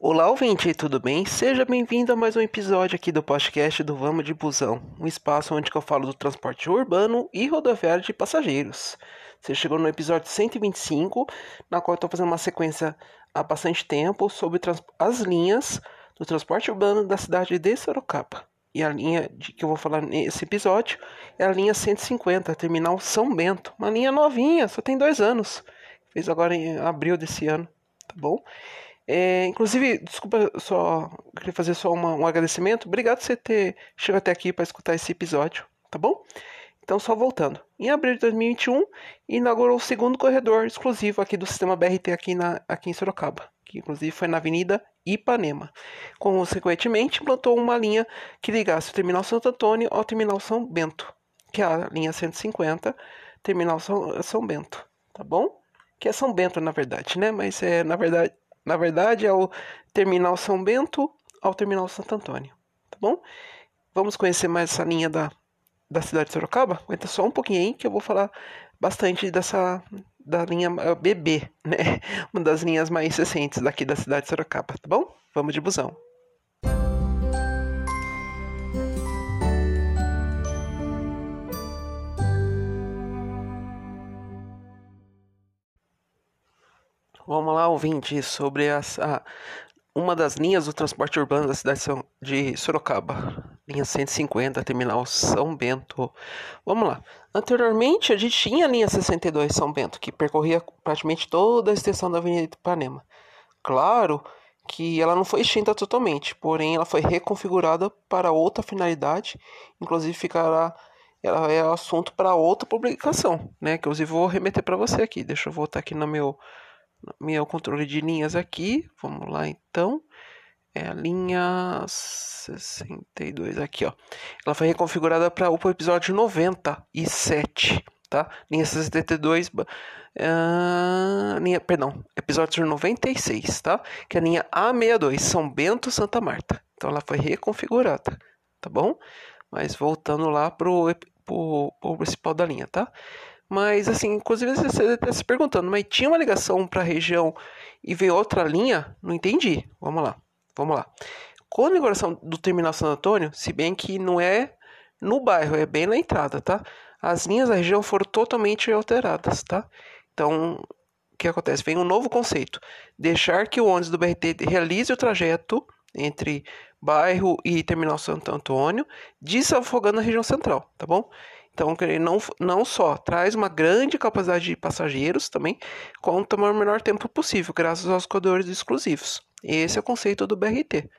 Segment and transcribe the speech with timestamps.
[0.00, 1.24] Olá, ouvinte, tudo bem?
[1.24, 5.54] Seja bem-vindo a mais um episódio aqui do podcast do Vamos de Busão, um espaço
[5.54, 8.98] onde eu falo do transporte urbano e rodoviário de passageiros.
[9.40, 11.26] Você chegou no episódio 125,
[11.70, 12.94] na qual eu estou fazendo uma sequência
[13.32, 14.60] há bastante tempo sobre
[14.98, 15.80] as linhas
[16.18, 18.44] do transporte urbano da cidade de Sorocaba.
[18.74, 20.98] E a linha de que eu vou falar nesse episódio
[21.38, 23.72] é a linha 150, terminal São Bento.
[23.78, 25.62] Uma linha novinha, só tem dois anos.
[26.10, 27.68] Fez agora em abril desse ano,
[28.06, 28.42] tá bom?
[29.06, 32.86] É, inclusive, desculpa, só queria fazer só uma, um agradecimento.
[32.86, 36.22] Obrigado por você ter chegado até aqui para escutar esse episódio, tá bom?
[36.82, 37.60] Então, só voltando.
[37.78, 38.84] Em abril de 2021,
[39.26, 43.78] inaugurou o segundo corredor exclusivo aqui do sistema BRT aqui, na, aqui em Sorocaba, que
[43.78, 45.72] inclusive foi na Avenida Ipanema.
[46.18, 48.06] Consequentemente, implantou uma linha
[48.40, 51.12] que ligasse o Terminal Santo Antônio ao Terminal São Bento,
[51.52, 52.94] que é a linha 150,
[53.42, 55.58] Terminal São, São Bento, tá bom?
[55.98, 57.30] Que é São Bento, na verdade, né?
[57.30, 58.34] Mas é, na verdade,
[58.64, 59.50] na verdade, é o
[59.92, 61.10] Terminal São Bento
[61.42, 62.52] ao Terminal Santo Antônio,
[62.90, 63.20] tá bom?
[63.94, 65.30] Vamos conhecer mais essa linha da,
[65.90, 66.80] da cidade de Sorocaba?
[66.82, 68.30] Aguenta só um pouquinho aí que eu vou falar
[68.80, 69.82] bastante dessa
[70.24, 72.00] da linha BB, né?
[72.32, 75.14] Uma das linhas mais recentes daqui da cidade de Sorocaba, tá bom?
[75.34, 75.94] Vamos de busão.
[87.26, 89.24] Vamos lá, ouvinte, sobre essa,
[89.94, 91.80] uma das linhas do transporte urbano da cidade
[92.20, 96.12] de Sorocaba, linha 150, terminal São Bento.
[96.66, 97.02] Vamos lá.
[97.34, 102.10] Anteriormente, a gente tinha a linha 62 São Bento, que percorria praticamente toda a extensão
[102.10, 103.02] da Avenida Ipanema.
[103.62, 104.22] Claro
[104.68, 109.40] que ela não foi extinta totalmente, porém ela foi reconfigurada para outra finalidade,
[109.80, 110.74] inclusive ficará
[111.22, 113.78] ela é assunto para outra publicação, né?
[113.78, 115.24] Que eu vou remeter para você aqui.
[115.24, 116.38] Deixa eu voltar aqui no meu
[117.20, 118.88] meu controle de linhas aqui.
[119.02, 120.02] Vamos lá então.
[120.74, 123.92] É a linha 62 aqui, ó.
[124.44, 128.28] Ela foi reconfigurada para o episódio 97, tá?
[128.50, 133.80] Linha 62, uh, linha, perdão, episódio 96, tá?
[134.08, 136.60] Que é a linha A62, São Bento, Santa Marta.
[136.74, 138.18] Então ela foi reconfigurada,
[138.60, 138.98] tá bom?
[139.52, 140.92] Mas voltando lá pro,
[141.24, 142.90] pro principal da linha, tá?
[143.54, 147.32] Mas, assim, inclusive você está se perguntando, mas tinha uma ligação para a região
[147.84, 148.96] e veio outra linha?
[149.00, 149.64] Não entendi.
[149.80, 150.16] Vamos lá,
[150.56, 150.86] vamos lá.
[151.48, 154.54] Com a inauguração do Terminal Santo Antônio, se bem que não é
[155.00, 156.64] no bairro, é bem na entrada, tá?
[157.00, 159.64] As linhas da região foram totalmente alteradas, tá?
[160.12, 160.54] Então,
[161.12, 161.62] o que acontece?
[161.62, 162.58] Vem um novo conceito:
[162.98, 165.64] deixar que o ônibus do BRT realize o trajeto
[165.94, 166.44] entre
[166.82, 168.84] bairro e Terminal Santo Antônio,
[169.22, 171.08] desafogando a região central, tá bom?
[171.54, 175.56] Então, ele não, não só traz uma grande capacidade de passageiros também,
[176.02, 179.22] como tomar o menor tempo possível, graças aos corredores exclusivos.
[179.42, 180.90] Esse é o conceito do BRT.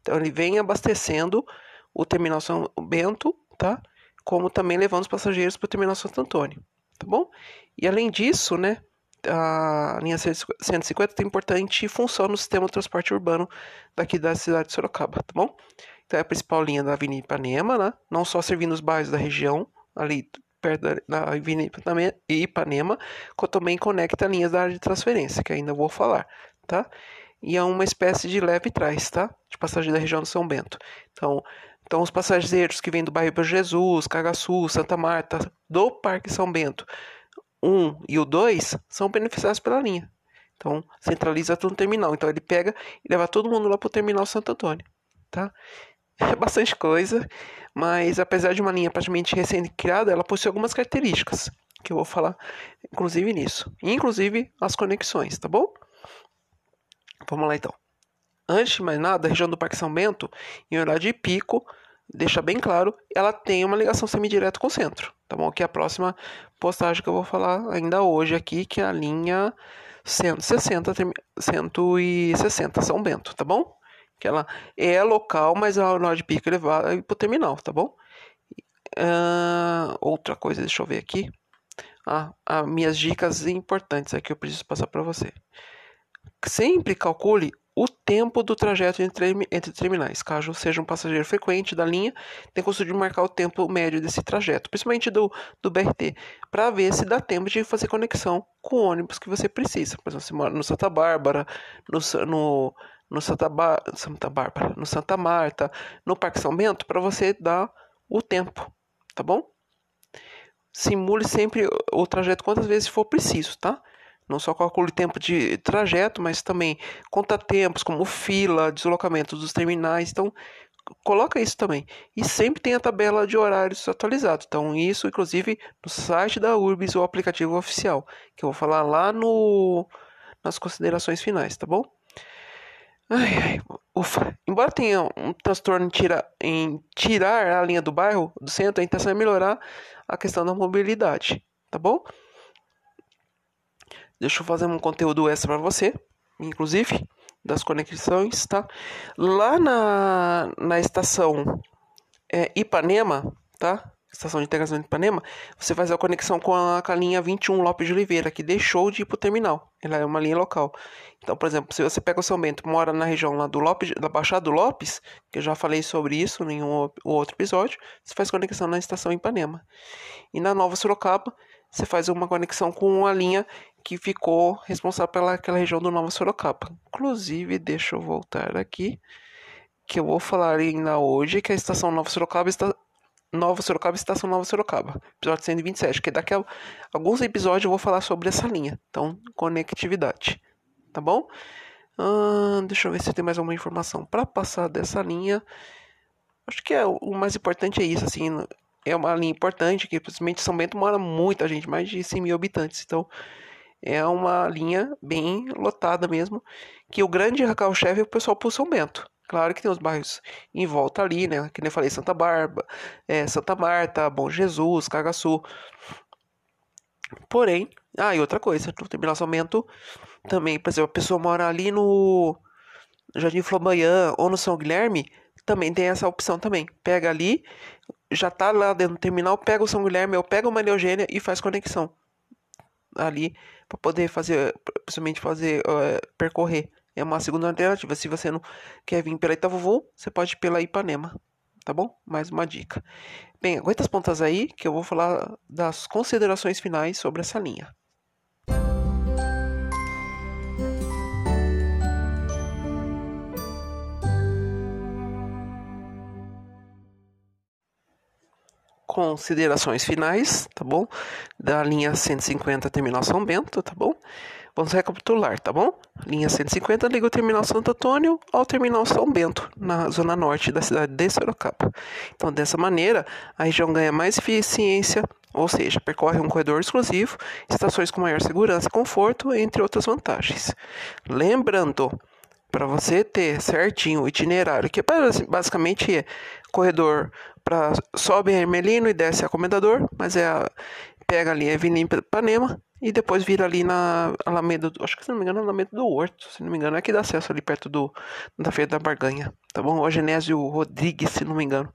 [0.00, 1.44] Então, ele vem abastecendo
[1.92, 3.82] o terminal São Bento, tá?
[4.24, 6.64] Como também levando os passageiros para o terminal Santo Antônio,
[6.96, 7.28] tá bom?
[7.76, 8.80] E além disso, né,
[9.28, 13.48] a linha 150 tem importante função no sistema de transporte urbano
[13.96, 15.56] daqui da cidade de Sorocaba, tá bom?
[16.06, 17.92] Então é a principal linha da Avenida Ipanema, né?
[18.10, 20.28] Não só servindo os bairros da região, ali
[20.60, 21.70] perto da, Avenida
[22.28, 22.98] Ipanema,
[23.38, 26.26] que também conecta linhas da área de transferência, que ainda vou falar,
[26.66, 26.88] tá?
[27.42, 29.34] E é uma espécie de leve trás, tá?
[29.50, 30.78] De passagem da região do São Bento.
[31.12, 31.42] Então,
[31.86, 36.86] então os passageiros que vêm do bairro Jesus, Cagaçu, Santa Marta, do Parque São Bento,
[37.62, 40.10] 1 um e o 2 são beneficiados pela linha.
[40.56, 42.14] Então, centraliza tudo no terminal.
[42.14, 44.84] Então, ele pega e leva todo mundo lá para o terminal Santo Antônio,
[45.30, 45.52] tá?
[46.18, 47.26] É bastante coisa,
[47.74, 51.50] mas apesar de uma linha praticamente recém-criada, ela possui algumas características
[51.82, 52.36] que eu vou falar,
[52.92, 55.72] inclusive nisso, inclusive as conexões, tá bom?
[57.28, 57.72] Vamos lá então.
[58.48, 60.30] Antes de mais nada, a região do Parque São Bento,
[60.70, 61.66] em horário de pico,
[62.12, 65.50] deixa bem claro, ela tem uma ligação semidireta com o centro, tá bom?
[65.50, 66.14] Que é a próxima
[66.58, 69.52] postagem que eu vou falar ainda hoje aqui, que é a linha
[70.04, 70.92] 160,
[71.38, 73.74] 160 São Bento, tá bom?
[74.24, 77.70] Que ela é local, mas a hora de pico ele vai para o terminal, tá
[77.70, 77.94] bom?
[78.96, 81.30] Uh, outra coisa, deixa eu ver aqui.
[82.06, 85.30] Ah, ah, minhas dicas importantes aqui eu preciso passar para você.
[86.46, 90.22] Sempre calcule o tempo do trajeto entre, entre terminais.
[90.22, 92.14] Caso seja um passageiro frequente da linha,
[92.54, 95.30] tem costume de marcar o tempo médio desse trajeto, principalmente do,
[95.62, 96.14] do BRT,
[96.50, 99.98] para ver se dá tempo de fazer conexão com o ônibus que você precisa.
[99.98, 101.46] Por exemplo, você mora no Santa Bárbara,
[101.90, 102.74] no, no
[103.14, 105.70] no Santa, ba Santa Bárbara, no Santa Marta,
[106.04, 107.72] no Parque São Bento, para você dar
[108.08, 108.70] o tempo,
[109.14, 109.42] tá bom?
[110.72, 113.80] Simule sempre o trajeto quantas vezes for preciso, tá?
[114.28, 116.78] Não só calcula o tempo de trajeto, mas também
[117.10, 120.10] conta tempos, como fila, deslocamento dos terminais.
[120.10, 120.32] Então,
[121.04, 121.86] coloca isso também.
[122.16, 124.44] E sempre tem a tabela de horários atualizado.
[124.48, 128.06] Então, isso, inclusive, no site da Urbis, o aplicativo oficial,
[128.36, 129.86] que eu vou falar lá no
[130.42, 131.93] nas considerações finais, tá bom?
[133.10, 133.60] Ai, ai,
[133.94, 134.38] ufa.
[134.46, 138.84] Embora tenha um transtorno em, tira, em tirar a linha do bairro, do centro, a
[138.84, 139.60] intenção é melhorar
[140.08, 142.02] a questão da mobilidade, tá bom?
[144.18, 145.94] Deixa eu fazer um conteúdo extra para você,
[146.40, 147.06] inclusive
[147.44, 148.66] das conexões, tá?
[149.18, 151.60] Lá na, na estação
[152.32, 153.92] é, Ipanema, tá?
[154.14, 155.22] Estação de integração de Ipanema,
[155.58, 158.90] você faz a conexão com a, com a linha 21 Lopes de Oliveira, que deixou
[158.90, 159.72] de ir para o terminal.
[159.82, 160.72] Ela é uma linha local.
[161.22, 163.92] Então, por exemplo, se você pega o São Bento, mora na região lá do Lopes,
[164.00, 165.02] da Baixada do Lopes,
[165.32, 169.12] que eu já falei sobre isso em um outro episódio, você faz conexão na estação
[169.12, 169.66] Ipanema.
[170.32, 171.34] E na Nova Sorocaba,
[171.70, 173.44] você faz uma conexão com a linha
[173.84, 176.70] que ficou responsável pelaquela região do Nova Sorocaba.
[176.86, 179.00] Inclusive, deixa eu voltar aqui,
[179.86, 182.74] que eu vou falar ainda hoje que a estação Nova Sorocaba está
[183.34, 186.44] Nova Sorocaba Estação Nova Sorocaba, episódio 127, que daqui a
[186.92, 188.78] alguns episódios eu vou falar sobre essa linha.
[188.88, 190.40] Então, conectividade,
[190.92, 191.28] tá bom?
[192.66, 195.42] deixa eu ver se tem mais alguma informação para passar dessa linha.
[196.46, 198.28] Acho que é, o mais importante é isso, assim,
[198.84, 202.34] é uma linha importante que principalmente São Bento mora muita gente, mais de 100 mil
[202.34, 203.08] habitantes, então
[203.82, 206.42] é uma linha bem lotada mesmo,
[206.90, 209.08] que o grande carro-chefe é o pessoal por São Bento.
[209.34, 210.22] Claro que tem os bairros
[210.54, 211.50] em volta ali, né?
[211.52, 212.64] Que nem eu falei, Santa Bárbara,
[213.08, 215.42] é, Santa Marta, Bom Jesus, Cagaçu.
[217.28, 219.66] Porém, ah, e outra coisa, no terminal Bento
[220.28, 222.38] também, por exemplo, a pessoa mora ali no
[223.16, 225.04] Jardim Flamboyant ou no São Guilherme,
[225.44, 226.68] também tem essa opção também.
[226.84, 227.42] Pega ali,
[228.12, 231.18] já tá lá dentro do terminal, pega o São Guilherme ou pega uma Neogênia e
[231.18, 231.92] faz conexão
[232.96, 233.34] ali
[233.68, 234.54] para poder fazer,
[234.86, 236.70] principalmente fazer, uh, percorrer.
[236.96, 237.94] É uma segunda alternativa.
[237.94, 238.40] Se você não
[238.86, 241.18] quer vir pela Itavovô, você pode ir pela Ipanema,
[241.64, 241.96] tá bom?
[242.06, 242.84] Mais uma dica.
[243.40, 247.74] Bem, aguenta as pontas aí que eu vou falar das considerações finais sobre essa linha.
[258.94, 260.86] considerações finais, tá bom?
[261.36, 263.92] Da linha 150 terminal São Bento, tá bom?
[264.56, 265.72] Vamos recapitular, tá bom?
[266.06, 270.62] Linha 150 liga o terminal Santo Antônio ao terminal São Bento, na zona norte da
[270.62, 271.72] cidade de Sorocaba.
[272.14, 273.04] Então, dessa maneira,
[273.36, 275.02] a região ganha mais eficiência,
[275.32, 277.16] ou seja, percorre um corredor exclusivo,
[277.50, 280.54] estações com maior segurança e conforto, entre outras vantagens.
[281.08, 281.90] Lembrando,
[282.48, 284.80] para você ter certinho o itinerário, que
[285.28, 286.04] basicamente é
[286.52, 287.10] corredor
[287.44, 290.48] para sobe a Hermelino e desce a Comendador, mas é a,
[291.14, 295.10] pega ali a Avenida Ipanema e depois vira ali na Alameda, do, acho que se
[295.10, 297.40] não me engano, Alameda do Horto, se não me engano, é que dá acesso ali
[297.40, 297.92] perto do
[298.36, 299.78] da Feira da Barganha, tá bom?
[299.80, 301.72] O Genésio Rodrigues, se não me engano.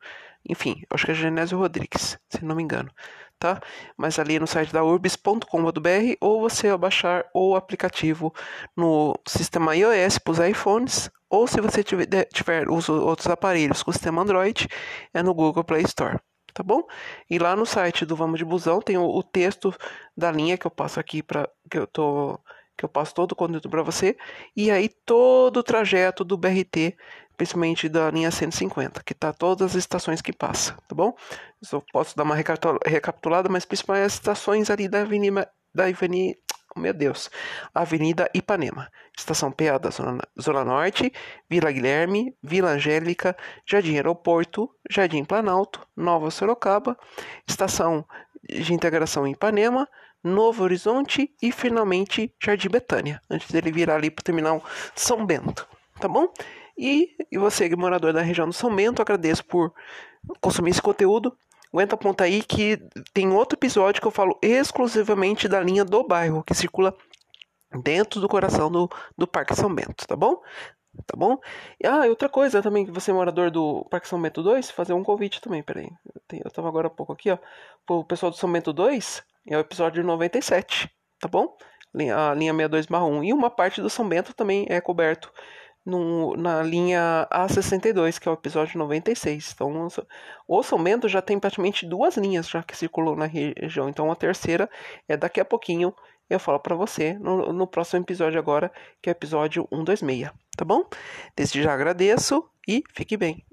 [0.48, 2.92] Enfim, acho que é Genésio Rodrigues, se não me engano,
[3.40, 3.62] tá?
[3.98, 8.34] Mas ali no site da urbis.com.br ou você baixar o aplicativo
[8.76, 13.92] no sistema iOS para os iPhones ou se você tiver, tiver os outros aparelhos com
[13.94, 14.68] sistema Android,
[15.14, 16.20] é no Google Play Store
[16.54, 16.84] tá bom?
[17.30, 19.74] E lá no site do Vamos de Busão tem o, o texto
[20.16, 22.40] da linha que eu passo aqui para que eu tô
[22.78, 24.18] que eu passo todo o conteúdo para você
[24.56, 26.96] e aí todo o trajeto do BRT,
[27.36, 31.14] principalmente da linha 150, que tá todas as estações que passa, tá bom?
[31.62, 36.40] Eu só posso dar uma recapitulada, mas principalmente as estações ali da Avenida da Avenida
[36.78, 37.30] meu Deus.
[37.74, 41.12] Avenida Ipanema, Estação PA da Zona, Zona Norte,
[41.50, 43.36] Vila Guilherme, Vila Angélica,
[43.66, 46.98] Jardim Aeroporto, Jardim Planalto, Nova Sorocaba,
[47.48, 48.06] Estação
[48.48, 49.88] de Integração Ipanema,
[50.24, 54.64] Novo Horizonte e finalmente Jardim Betânia, antes dele virar ali para o terminal
[54.96, 55.68] São Bento,
[56.00, 56.32] tá bom?
[56.78, 59.74] E, e você, morador da região do São Bento, agradeço por
[60.40, 61.38] consumir esse conteúdo.
[61.72, 62.78] Aguenta a ponta aí que
[63.14, 66.96] tem outro episódio que eu falo exclusivamente da linha do bairro, que circula
[67.84, 70.42] dentro do coração do, do Parque São Bento, tá bom?
[71.06, 71.38] Tá bom?
[71.80, 74.94] E, ah, outra coisa também, que você é morador do Parque São Bento 2, fazer
[74.94, 75.90] um convite também, peraí.
[76.14, 77.38] Eu, tenho, eu tava agora há pouco aqui, ó.
[77.86, 81.56] Pro pessoal do São Bento 2, é o episódio 97, tá bom?
[81.94, 83.24] A linha 62 1.
[83.24, 85.32] E uma parte do São Bento também é coberto
[85.90, 89.52] no, na linha A62, que é o episódio 96.
[89.54, 89.88] Então,
[90.48, 93.90] o São Bento já tem praticamente duas linhas já que circulou na região.
[93.90, 94.70] Então, a terceira
[95.08, 95.94] é daqui a pouquinho.
[96.30, 100.64] Eu falo para você no, no próximo episódio agora, que é o episódio 126, tá
[100.64, 100.84] bom?
[101.36, 103.49] Desde já agradeço e fique bem.